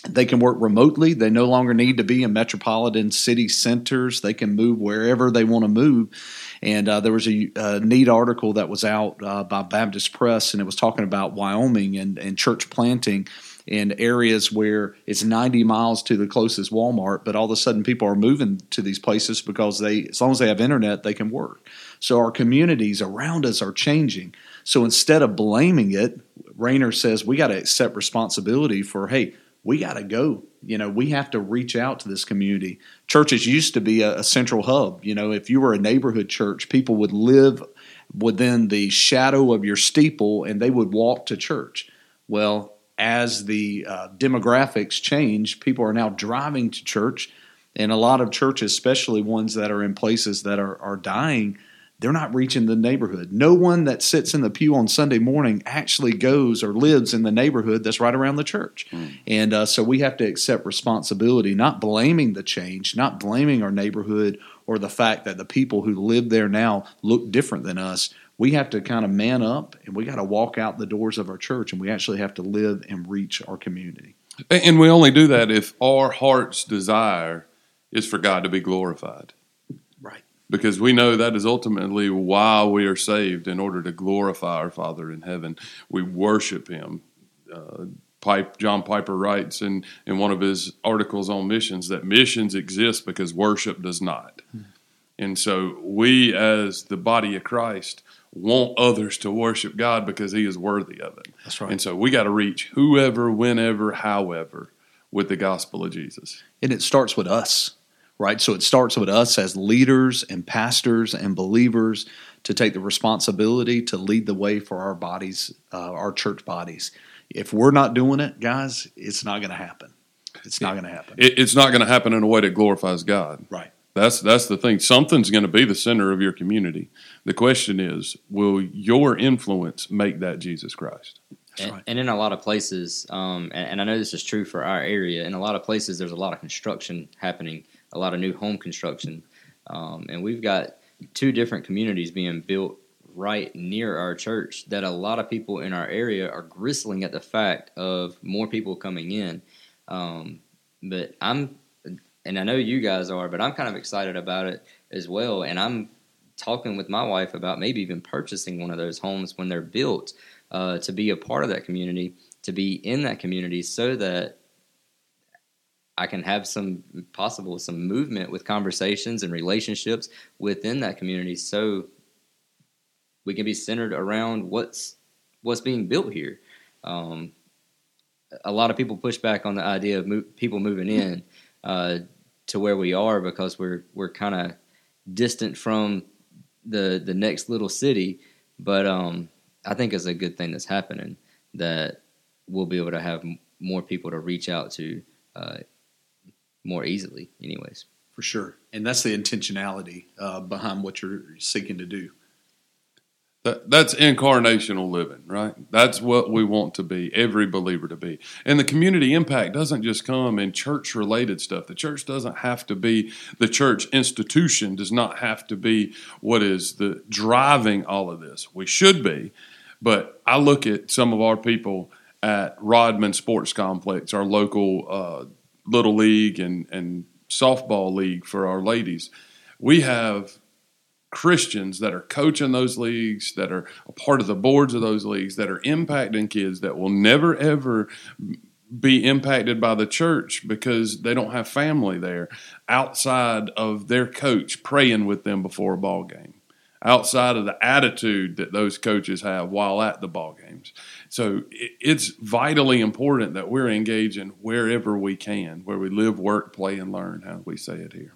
They 0.09 0.25
can 0.25 0.39
work 0.39 0.57
remotely. 0.59 1.13
They 1.13 1.29
no 1.29 1.45
longer 1.45 1.75
need 1.75 1.97
to 1.97 2.03
be 2.03 2.23
in 2.23 2.33
metropolitan 2.33 3.11
city 3.11 3.47
centers. 3.47 4.21
They 4.21 4.33
can 4.33 4.55
move 4.55 4.79
wherever 4.79 5.29
they 5.29 5.43
want 5.43 5.63
to 5.63 5.67
move. 5.67 6.09
And 6.63 6.89
uh, 6.89 7.01
there 7.01 7.11
was 7.11 7.27
a, 7.27 7.51
a, 7.55 7.79
neat 7.79 8.09
article 8.09 8.53
that 8.53 8.67
was 8.67 8.83
out 8.83 9.17
uh, 9.23 9.43
by 9.43 9.61
Baptist 9.61 10.13
Press, 10.13 10.53
and 10.53 10.61
it 10.61 10.65
was 10.65 10.75
talking 10.75 11.03
about 11.03 11.33
Wyoming 11.33 11.97
and, 11.97 12.17
and 12.17 12.35
church 12.37 12.69
planting 12.71 13.27
in 13.71 13.93
areas 13.99 14.51
where 14.51 14.97
it's 15.07 15.23
90 15.23 15.63
miles 15.63 16.03
to 16.03 16.17
the 16.17 16.27
closest 16.27 16.73
Walmart, 16.73 17.23
but 17.23 17.37
all 17.37 17.45
of 17.45 17.51
a 17.51 17.55
sudden 17.55 17.83
people 17.83 18.05
are 18.05 18.15
moving 18.15 18.59
to 18.71 18.81
these 18.81 18.99
places 18.99 19.41
because 19.41 19.79
they, 19.79 20.03
as 20.07 20.19
long 20.19 20.31
as 20.31 20.39
they 20.39 20.49
have 20.49 20.59
internet, 20.59 21.03
they 21.03 21.13
can 21.13 21.29
work. 21.29 21.65
So 22.01 22.19
our 22.19 22.31
communities 22.31 23.01
around 23.01 23.45
us 23.45 23.61
are 23.61 23.71
changing. 23.71 24.35
So 24.65 24.83
instead 24.83 25.21
of 25.21 25.37
blaming 25.37 25.93
it, 25.93 26.19
Rainer 26.57 26.91
says 26.91 27.23
we 27.23 27.37
got 27.37 27.47
to 27.47 27.57
accept 27.57 27.95
responsibility 27.95 28.83
for, 28.83 29.07
hey, 29.07 29.35
we 29.63 29.79
got 29.79 29.93
to 29.93 30.03
go. 30.03 30.43
You 30.65 30.77
know, 30.77 30.89
we 30.89 31.11
have 31.11 31.31
to 31.31 31.39
reach 31.39 31.77
out 31.77 32.01
to 32.01 32.09
this 32.09 32.25
community. 32.25 32.77
Churches 33.07 33.47
used 33.47 33.73
to 33.75 33.79
be 33.79 34.01
a, 34.01 34.19
a 34.19 34.23
central 34.25 34.63
hub. 34.63 34.99
You 35.05 35.15
know, 35.15 35.31
if 35.31 35.49
you 35.49 35.61
were 35.61 35.73
a 35.73 35.79
neighborhood 35.79 36.27
church, 36.27 36.67
people 36.67 36.97
would 36.97 37.13
live 37.13 37.63
within 38.13 38.67
the 38.67 38.89
shadow 38.89 39.53
of 39.53 39.63
your 39.63 39.77
steeple 39.77 40.43
and 40.43 40.61
they 40.61 40.69
would 40.69 40.91
walk 40.91 41.27
to 41.27 41.37
church. 41.37 41.89
Well, 42.27 42.73
as 43.01 43.45
the 43.45 43.83
uh, 43.89 44.07
demographics 44.09 45.01
change, 45.01 45.59
people 45.59 45.83
are 45.83 45.91
now 45.91 46.09
driving 46.09 46.69
to 46.69 46.83
church, 46.83 47.33
and 47.75 47.91
a 47.91 47.95
lot 47.95 48.21
of 48.21 48.29
churches, 48.29 48.71
especially 48.71 49.23
ones 49.23 49.55
that 49.55 49.71
are 49.71 49.83
in 49.83 49.95
places 49.95 50.43
that 50.43 50.59
are, 50.59 50.79
are 50.79 50.97
dying, 50.97 51.57
they're 51.97 52.11
not 52.11 52.33
reaching 52.33 52.67
the 52.67 52.75
neighborhood. 52.75 53.31
No 53.31 53.53
one 53.55 53.85
that 53.85 54.03
sits 54.03 54.35
in 54.35 54.41
the 54.41 54.49
pew 54.49 54.75
on 54.75 54.87
Sunday 54.87 55.17
morning 55.19 55.63
actually 55.65 56.13
goes 56.13 56.63
or 56.63 56.73
lives 56.73 57.13
in 57.13 57.23
the 57.23 57.31
neighborhood 57.31 57.83
that's 57.83 57.99
right 57.99 58.13
around 58.13 58.35
the 58.35 58.43
church. 58.43 58.87
Mm. 58.91 59.17
And 59.25 59.53
uh, 59.53 59.65
so 59.65 59.83
we 59.83 59.99
have 59.99 60.17
to 60.17 60.25
accept 60.25 60.65
responsibility, 60.65 61.55
not 61.55 61.81
blaming 61.81 62.33
the 62.33 62.43
change, 62.43 62.95
not 62.95 63.19
blaming 63.19 63.63
our 63.63 63.71
neighborhood 63.71 64.39
or 64.67 64.77
the 64.77 64.89
fact 64.89 65.25
that 65.25 65.37
the 65.37 65.45
people 65.45 65.81
who 65.83 65.95
live 65.95 66.29
there 66.29 66.49
now 66.49 66.85
look 67.01 67.31
different 67.31 67.63
than 67.63 67.77
us 67.77 68.13
we 68.41 68.53
have 68.53 68.71
to 68.71 68.81
kind 68.81 69.05
of 69.05 69.11
man 69.11 69.43
up 69.43 69.75
and 69.85 69.95
we 69.95 70.03
got 70.03 70.15
to 70.15 70.23
walk 70.23 70.57
out 70.57 70.79
the 70.79 70.85
doors 70.87 71.19
of 71.19 71.29
our 71.29 71.37
church 71.37 71.73
and 71.73 71.79
we 71.79 71.91
actually 71.91 72.17
have 72.17 72.33
to 72.33 72.41
live 72.41 72.83
and 72.89 73.07
reach 73.07 73.39
our 73.47 73.55
community. 73.55 74.15
And 74.49 74.79
we 74.79 74.89
only 74.89 75.11
do 75.11 75.27
that 75.27 75.51
if 75.51 75.75
our 75.79 76.09
heart's 76.09 76.63
desire 76.63 77.45
is 77.91 78.07
for 78.07 78.17
God 78.17 78.43
to 78.43 78.49
be 78.49 78.59
glorified. 78.59 79.33
Right. 80.01 80.23
Because 80.49 80.79
we 80.79 80.91
know 80.91 81.15
that 81.15 81.35
is 81.35 81.45
ultimately 81.45 82.09
why 82.09 82.63
we 82.63 82.87
are 82.87 82.95
saved 82.95 83.47
in 83.47 83.59
order 83.59 83.83
to 83.83 83.91
glorify 83.91 84.55
our 84.55 84.71
Father 84.71 85.11
in 85.11 85.21
heaven. 85.21 85.55
We 85.87 86.01
worship 86.01 86.67
Him. 86.67 87.03
Uh, 87.53 87.85
Pipe, 88.21 88.57
John 88.57 88.81
Piper 88.81 89.15
writes 89.15 89.61
in, 89.61 89.85
in 90.07 90.17
one 90.17 90.31
of 90.31 90.41
his 90.41 90.73
articles 90.83 91.29
on 91.29 91.47
missions 91.47 91.89
that 91.89 92.05
missions 92.05 92.55
exist 92.55 93.05
because 93.05 93.35
worship 93.35 93.83
does 93.83 94.01
not. 94.01 94.41
Hmm. 94.51 94.61
And 95.19 95.37
so 95.37 95.77
we, 95.83 96.33
as 96.33 96.85
the 96.85 96.97
body 96.97 97.35
of 97.35 97.43
Christ, 97.43 98.01
want 98.33 98.77
others 98.77 99.17
to 99.19 99.31
worship 99.31 99.75
God 99.75 100.05
because 100.05 100.31
He 100.31 100.45
is 100.45 100.57
worthy 100.57 101.01
of 101.01 101.17
it. 101.17 101.33
That's 101.43 101.59
right. 101.59 101.71
And 101.71 101.81
so 101.81 101.95
we 101.95 102.09
got 102.09 102.23
to 102.23 102.29
reach 102.29 102.69
whoever, 102.73 103.31
whenever, 103.31 103.91
however 103.91 104.71
with 105.11 105.29
the 105.29 105.35
gospel 105.35 105.83
of 105.83 105.91
Jesus. 105.91 106.43
And 106.61 106.71
it 106.71 106.81
starts 106.81 107.17
with 107.17 107.27
us, 107.27 107.71
right? 108.17 108.39
So 108.39 108.53
it 108.53 108.63
starts 108.63 108.95
with 108.95 109.09
us 109.09 109.37
as 109.37 109.57
leaders 109.57 110.23
and 110.23 110.47
pastors 110.47 111.13
and 111.13 111.35
believers 111.35 112.05
to 112.43 112.53
take 112.53 112.73
the 112.73 112.79
responsibility 112.79 113.81
to 113.83 113.97
lead 113.97 114.25
the 114.25 114.33
way 114.33 114.59
for 114.59 114.79
our 114.79 114.95
bodies, 114.95 115.53
uh, 115.73 115.91
our 115.91 116.13
church 116.13 116.45
bodies. 116.45 116.91
If 117.29 117.53
we're 117.53 117.71
not 117.71 117.93
doing 117.93 118.19
it, 118.19 118.39
guys, 118.39 118.87
it's 118.95 119.23
not 119.23 119.39
going 119.39 119.51
to 119.51 119.55
happen. 119.55 119.93
It's 120.45 120.61
not 120.61 120.73
going 120.73 120.85
to 120.85 120.89
happen. 120.91 121.15
It, 121.17 121.37
it's 121.37 121.55
not 121.55 121.69
going 121.69 121.81
to 121.81 121.87
happen 121.87 122.13
in 122.13 122.23
a 122.23 122.27
way 122.27 122.41
that 122.41 122.51
glorifies 122.51 123.03
God. 123.03 123.45
Right. 123.49 123.71
That's 123.93 124.21
that's 124.21 124.47
the 124.47 124.57
thing. 124.57 124.79
Something's 124.79 125.29
going 125.29 125.43
to 125.43 125.49
be 125.49 125.65
the 125.65 125.75
center 125.75 126.11
of 126.11 126.21
your 126.21 126.31
community. 126.31 126.89
The 127.25 127.33
question 127.33 127.79
is, 127.79 128.15
will 128.29 128.61
your 128.61 129.17
influence 129.17 129.91
make 129.91 130.19
that 130.19 130.39
Jesus 130.39 130.75
Christ? 130.75 131.19
And, 131.59 131.71
right. 131.71 131.83
and, 131.85 131.99
in 131.99 132.07
a 132.07 132.15
lot 132.15 132.31
of 132.31 132.41
places, 132.41 133.05
um, 133.09 133.51
and, 133.53 133.71
and, 133.71 133.81
I 133.81 133.83
know 133.83 133.97
this 133.97 134.13
is 134.13 134.23
true 134.23 134.45
for 134.45 134.63
our 134.63 134.81
area, 134.81 135.25
in 135.25 135.33
a 135.33 135.39
lot 135.39 135.55
of 135.55 135.63
places, 135.63 135.99
there's 135.99 136.13
a 136.13 136.15
lot 136.15 136.31
of 136.31 136.39
construction 136.39 137.09
happening, 137.17 137.65
a 137.91 137.99
lot 137.99 138.13
of 138.13 138.21
new 138.21 138.33
home 138.33 138.57
construction. 138.57 139.21
Um, 139.67 140.05
and 140.07 140.23
we've 140.23 140.41
got 140.41 140.77
two 141.13 141.33
different 141.33 141.65
communities 141.65 142.09
being 142.09 142.39
built 142.39 142.77
right 143.13 143.53
near 143.53 143.97
our 143.97 144.15
church 144.15 144.65
that 144.69 144.85
a 144.85 144.89
lot 144.89 145.19
of 145.19 145.29
people 145.29 145.59
in 145.59 145.73
our 145.73 145.87
area 145.87 146.29
are 146.29 146.43
gristling 146.43 147.03
at 147.03 147.11
the 147.11 147.19
fact 147.19 147.71
of 147.77 148.17
more 148.23 148.47
people 148.47 148.77
coming 148.77 149.11
in. 149.11 149.41
Um, 149.89 150.39
but 150.81 151.15
I'm 151.19 151.59
and 152.25 152.37
I 152.37 152.43
know 152.43 152.55
you 152.55 152.81
guys 152.81 153.09
are, 153.09 153.27
but 153.27 153.41
I'm 153.41 153.53
kind 153.53 153.69
of 153.69 153.75
excited 153.75 154.15
about 154.15 154.47
it 154.47 154.63
as 154.91 155.09
well. 155.09 155.43
And 155.43 155.59
I'm 155.59 155.89
talking 156.37 156.77
with 156.77 156.89
my 156.89 157.03
wife 157.03 157.33
about 157.33 157.59
maybe 157.59 157.81
even 157.81 158.01
purchasing 158.01 158.59
one 158.59 158.71
of 158.71 158.77
those 158.77 158.99
homes 158.99 159.37
when 159.37 159.49
they're 159.49 159.61
built 159.61 160.13
uh, 160.51 160.77
to 160.79 160.91
be 160.91 161.09
a 161.09 161.17
part 161.17 161.43
of 161.43 161.49
that 161.49 161.65
community, 161.65 162.13
to 162.43 162.51
be 162.51 162.73
in 162.73 163.03
that 163.03 163.19
community, 163.19 163.61
so 163.61 163.95
that 163.95 164.37
I 165.97 166.07
can 166.07 166.23
have 166.23 166.47
some 166.47 166.83
possible 167.13 167.59
some 167.59 167.87
movement 167.87 168.31
with 168.31 168.45
conversations 168.45 169.23
and 169.23 169.31
relationships 169.31 170.09
within 170.39 170.79
that 170.81 170.97
community, 170.97 171.35
so 171.35 171.87
we 173.25 173.33
can 173.33 173.45
be 173.45 173.53
centered 173.53 173.93
around 173.93 174.49
what's 174.49 174.95
what's 175.41 175.61
being 175.61 175.87
built 175.87 176.11
here. 176.11 176.39
Um, 176.83 177.33
a 178.45 178.51
lot 178.51 178.71
of 178.71 178.77
people 178.77 178.97
push 178.97 179.17
back 179.17 179.45
on 179.45 179.55
the 179.55 179.63
idea 179.63 179.99
of 179.99 180.07
mo- 180.07 180.23
people 180.35 180.59
moving 180.59 180.87
in 180.87 181.23
uh, 181.63 181.99
to 182.47 182.59
where 182.59 182.77
we 182.77 182.93
are 182.93 183.21
because 183.21 183.57
we're 183.57 183.85
we're 183.93 184.11
kind 184.11 184.35
of 184.35 184.55
distant 185.13 185.57
from 185.57 186.03
the 186.65 187.01
the 187.03 187.13
next 187.13 187.49
little 187.49 187.69
city. 187.69 188.19
But 188.59 188.85
um, 188.85 189.29
I 189.65 189.73
think 189.73 189.93
it's 189.93 190.05
a 190.05 190.13
good 190.13 190.37
thing 190.37 190.51
that's 190.51 190.65
happening 190.65 191.17
that 191.55 192.01
we'll 192.47 192.65
be 192.65 192.77
able 192.77 192.91
to 192.91 193.01
have 193.01 193.23
more 193.59 193.81
people 193.81 194.11
to 194.11 194.19
reach 194.19 194.49
out 194.49 194.71
to 194.71 195.01
uh, 195.35 195.57
more 196.63 196.85
easily. 196.85 197.29
Anyways, 197.41 197.85
for 198.11 198.21
sure, 198.21 198.57
and 198.73 198.85
that's 198.85 199.03
the 199.03 199.17
intentionality 199.17 200.05
uh, 200.19 200.39
behind 200.39 200.83
what 200.83 201.01
you're 201.01 201.39
seeking 201.39 201.77
to 201.77 201.85
do. 201.85 202.11
That, 203.43 203.71
that's 203.71 203.95
incarnational 203.95 204.91
living, 204.91 205.23
right? 205.25 205.55
That's 205.71 205.99
what 205.99 206.29
we 206.29 206.43
want 206.43 206.75
to 206.75 206.83
be, 206.83 207.11
every 207.15 207.47
believer 207.47 207.87
to 207.87 207.95
be. 207.95 208.19
And 208.45 208.59
the 208.59 208.63
community 208.63 209.15
impact 209.15 209.53
doesn't 209.53 209.81
just 209.81 210.05
come 210.05 210.37
in 210.37 210.51
church 210.51 210.93
related 210.93 211.41
stuff. 211.41 211.65
The 211.65 211.73
church 211.73 212.05
doesn't 212.05 212.37
have 212.39 212.67
to 212.67 212.75
be, 212.75 213.11
the 213.39 213.47
church 213.47 213.87
institution 213.87 214.75
does 214.75 214.91
not 214.91 215.19
have 215.19 215.47
to 215.47 215.55
be 215.55 215.95
what 216.19 216.43
is 216.43 216.75
the 216.75 217.03
driving 217.09 217.83
all 217.83 218.11
of 218.11 218.19
this. 218.19 218.53
We 218.53 218.67
should 218.67 219.03
be, 219.03 219.31
but 219.81 220.21
I 220.27 220.37
look 220.37 220.67
at 220.67 220.91
some 220.91 221.11
of 221.11 221.19
our 221.19 221.35
people 221.35 221.89
at 222.21 222.55
Rodman 222.59 223.13
Sports 223.13 223.53
Complex, 223.53 224.13
our 224.13 224.23
local 224.23 224.85
uh, 224.87 225.25
little 225.65 225.95
league 225.95 226.39
and, 226.39 226.67
and 226.71 227.05
softball 227.27 227.91
league 227.91 228.25
for 228.25 228.45
our 228.45 228.61
ladies. 228.61 229.09
We 229.57 229.81
have 229.81 230.37
Christians 231.11 231.79
that 231.79 231.93
are 231.93 232.01
coaching 232.01 232.51
those 232.51 232.77
leagues, 232.77 233.33
that 233.35 233.51
are 233.51 233.67
a 233.87 233.91
part 233.91 234.21
of 234.21 234.27
the 234.27 234.35
boards 234.35 234.73
of 234.73 234.81
those 234.81 235.05
leagues, 235.05 235.35
that 235.35 235.49
are 235.49 235.59
impacting 235.59 236.29
kids 236.29 236.61
that 236.61 236.77
will 236.77 236.89
never 236.89 237.35
ever 237.37 237.87
be 238.79 239.05
impacted 239.05 239.59
by 239.59 239.75
the 239.75 239.85
church 239.85 240.47
because 240.47 241.01
they 241.01 241.13
don't 241.13 241.33
have 241.33 241.47
family 241.47 241.99
there 241.99 242.29
outside 242.69 243.49
of 243.57 243.89
their 243.89 244.07
coach 244.07 244.63
praying 244.63 245.05
with 245.05 245.25
them 245.25 245.41
before 245.43 245.73
a 245.73 245.77
ball 245.77 246.05
game 246.05 246.33
outside 246.83 247.35
of 247.35 247.45
the 247.45 247.57
attitude 247.63 248.37
that 248.37 248.51
those 248.51 248.77
coaches 248.77 249.21
have 249.21 249.49
while 249.49 249.81
at 249.81 250.01
the 250.01 250.07
ball 250.07 250.33
games. 250.33 250.73
So 251.09 251.43
it's 251.51 252.07
vitally 252.07 252.81
important 252.81 253.33
that 253.35 253.49
we're 253.49 253.69
engaging 253.69 254.29
wherever 254.41 254.97
we 254.97 255.15
can 255.15 255.61
where 255.63 255.77
we 255.77 255.89
live 255.89 256.19
work 256.19 256.55
play 256.55 256.79
and 256.79 256.91
learn 256.91 257.21
how 257.21 257.41
we 257.45 257.57
say 257.57 257.75
it 257.75 257.93
here. 257.93 258.13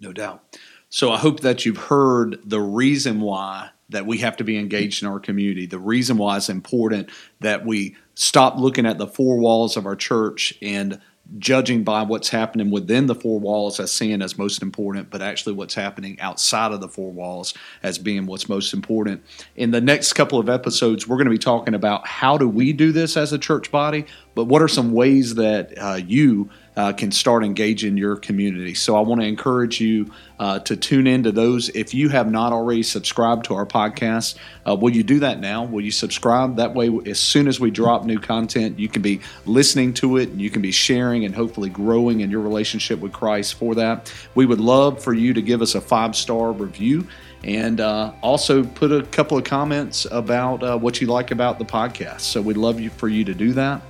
No 0.00 0.12
doubt 0.12 0.58
so 0.92 1.10
I 1.10 1.16
hope 1.16 1.40
that 1.40 1.64
you've 1.64 1.78
heard 1.78 2.38
the 2.44 2.60
reason 2.60 3.22
why 3.22 3.70
that 3.88 4.04
we 4.04 4.18
have 4.18 4.36
to 4.36 4.44
be 4.44 4.58
engaged 4.58 5.02
in 5.02 5.08
our 5.08 5.18
community, 5.18 5.64
the 5.64 5.78
reason 5.78 6.18
why 6.18 6.36
it's 6.36 6.50
important 6.50 7.08
that 7.40 7.64
we 7.64 7.96
stop 8.14 8.58
looking 8.58 8.84
at 8.84 8.98
the 8.98 9.06
four 9.06 9.38
walls 9.38 9.78
of 9.78 9.86
our 9.86 9.96
church 9.96 10.52
and 10.60 11.00
judging 11.38 11.82
by 11.82 12.02
what's 12.02 12.28
happening 12.28 12.70
within 12.70 13.06
the 13.06 13.14
four 13.14 13.40
walls 13.40 13.80
as 13.80 13.90
seeing 13.90 14.20
as 14.20 14.36
most 14.36 14.60
important, 14.60 15.08
but 15.08 15.22
actually 15.22 15.54
what's 15.54 15.72
happening 15.72 16.20
outside 16.20 16.72
of 16.72 16.82
the 16.82 16.88
four 16.88 17.10
walls 17.10 17.54
as 17.82 17.96
being 17.96 18.26
what's 18.26 18.46
most 18.46 18.74
important. 18.74 19.24
In 19.56 19.70
the 19.70 19.80
next 19.80 20.12
couple 20.12 20.38
of 20.38 20.50
episodes, 20.50 21.08
we're 21.08 21.16
going 21.16 21.24
to 21.24 21.30
be 21.30 21.38
talking 21.38 21.72
about 21.72 22.06
how 22.06 22.36
do 22.36 22.46
we 22.46 22.74
do 22.74 22.92
this 22.92 23.16
as 23.16 23.32
a 23.32 23.38
church 23.38 23.72
body, 23.72 24.04
but 24.34 24.44
what 24.44 24.60
are 24.60 24.68
some 24.68 24.92
ways 24.92 25.36
that 25.36 25.72
uh, 25.78 25.94
you 25.94 26.50
uh, 26.76 26.92
can 26.92 27.12
start 27.12 27.44
engaging 27.44 27.96
your 27.96 28.16
community. 28.16 28.74
So 28.74 28.96
I 28.96 29.00
want 29.00 29.20
to 29.20 29.26
encourage 29.26 29.80
you 29.80 30.10
uh, 30.38 30.58
to 30.60 30.76
tune 30.76 31.06
into 31.06 31.30
those. 31.30 31.68
If 31.70 31.92
you 31.92 32.08
have 32.08 32.30
not 32.30 32.52
already 32.52 32.82
subscribed 32.82 33.44
to 33.46 33.54
our 33.54 33.66
podcast, 33.66 34.36
uh, 34.66 34.74
will 34.74 34.90
you 34.90 35.02
do 35.02 35.20
that 35.20 35.38
now? 35.38 35.64
Will 35.64 35.82
you 35.82 35.90
subscribe? 35.90 36.56
That 36.56 36.74
way, 36.74 36.90
as 37.06 37.20
soon 37.20 37.46
as 37.46 37.60
we 37.60 37.70
drop 37.70 38.04
new 38.04 38.18
content, 38.18 38.78
you 38.78 38.88
can 38.88 39.02
be 39.02 39.20
listening 39.44 39.92
to 39.94 40.16
it 40.16 40.30
and 40.30 40.40
you 40.40 40.50
can 40.50 40.62
be 40.62 40.72
sharing 40.72 41.24
and 41.24 41.34
hopefully 41.34 41.68
growing 41.68 42.20
in 42.20 42.30
your 42.30 42.40
relationship 42.40 43.00
with 43.00 43.12
Christ 43.12 43.54
for 43.54 43.74
that. 43.74 44.12
We 44.34 44.46
would 44.46 44.60
love 44.60 45.02
for 45.02 45.12
you 45.12 45.34
to 45.34 45.42
give 45.42 45.60
us 45.60 45.74
a 45.74 45.80
five 45.80 46.16
star 46.16 46.52
review 46.52 47.06
and 47.44 47.80
uh, 47.80 48.12
also 48.22 48.62
put 48.64 48.92
a 48.92 49.02
couple 49.02 49.36
of 49.36 49.44
comments 49.44 50.06
about 50.10 50.62
uh, 50.62 50.78
what 50.78 51.00
you 51.00 51.08
like 51.08 51.32
about 51.32 51.58
the 51.58 51.64
podcast. 51.64 52.20
So 52.20 52.40
we'd 52.40 52.56
love 52.56 52.80
you 52.80 52.90
for 52.90 53.08
you 53.08 53.24
to 53.24 53.34
do 53.34 53.52
that. 53.54 53.82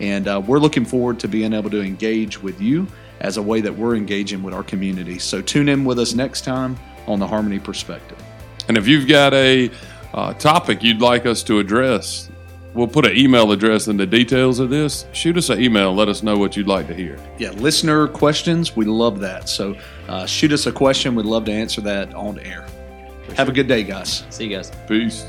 And 0.00 0.26
uh, 0.26 0.42
we're 0.44 0.58
looking 0.58 0.84
forward 0.84 1.20
to 1.20 1.28
being 1.28 1.52
able 1.52 1.70
to 1.70 1.82
engage 1.82 2.42
with 2.42 2.60
you 2.60 2.86
as 3.20 3.36
a 3.36 3.42
way 3.42 3.60
that 3.60 3.74
we're 3.74 3.94
engaging 3.94 4.42
with 4.42 4.54
our 4.54 4.62
community. 4.62 5.18
So 5.18 5.42
tune 5.42 5.68
in 5.68 5.84
with 5.84 5.98
us 5.98 6.14
next 6.14 6.42
time 6.42 6.78
on 7.06 7.18
the 7.18 7.26
Harmony 7.26 7.58
Perspective. 7.58 8.18
And 8.68 8.78
if 8.78 8.86
you've 8.86 9.06
got 9.06 9.34
a 9.34 9.70
uh, 10.14 10.32
topic 10.34 10.82
you'd 10.82 11.00
like 11.00 11.26
us 11.26 11.42
to 11.44 11.58
address, 11.58 12.30
we'll 12.74 12.88
put 12.88 13.04
an 13.04 13.16
email 13.16 13.52
address 13.52 13.88
in 13.88 13.96
the 13.96 14.06
details 14.06 14.58
of 14.58 14.70
this. 14.70 15.06
Shoot 15.12 15.36
us 15.36 15.50
an 15.50 15.60
email. 15.60 15.94
Let 15.94 16.08
us 16.08 16.22
know 16.22 16.38
what 16.38 16.56
you'd 16.56 16.66
like 16.66 16.86
to 16.88 16.94
hear. 16.94 17.18
Yeah, 17.38 17.50
listener 17.50 18.08
questions. 18.08 18.74
We 18.74 18.86
love 18.86 19.20
that. 19.20 19.48
So 19.48 19.76
uh, 20.08 20.26
shoot 20.26 20.52
us 20.52 20.66
a 20.66 20.72
question. 20.72 21.14
We'd 21.14 21.26
love 21.26 21.44
to 21.46 21.52
answer 21.52 21.80
that 21.82 22.14
on 22.14 22.38
air. 22.38 22.66
Have 23.36 23.48
a 23.48 23.52
good 23.52 23.68
day, 23.68 23.84
guys. 23.84 24.24
See 24.30 24.44
you 24.44 24.56
guys. 24.56 24.72
Peace. 24.88 25.24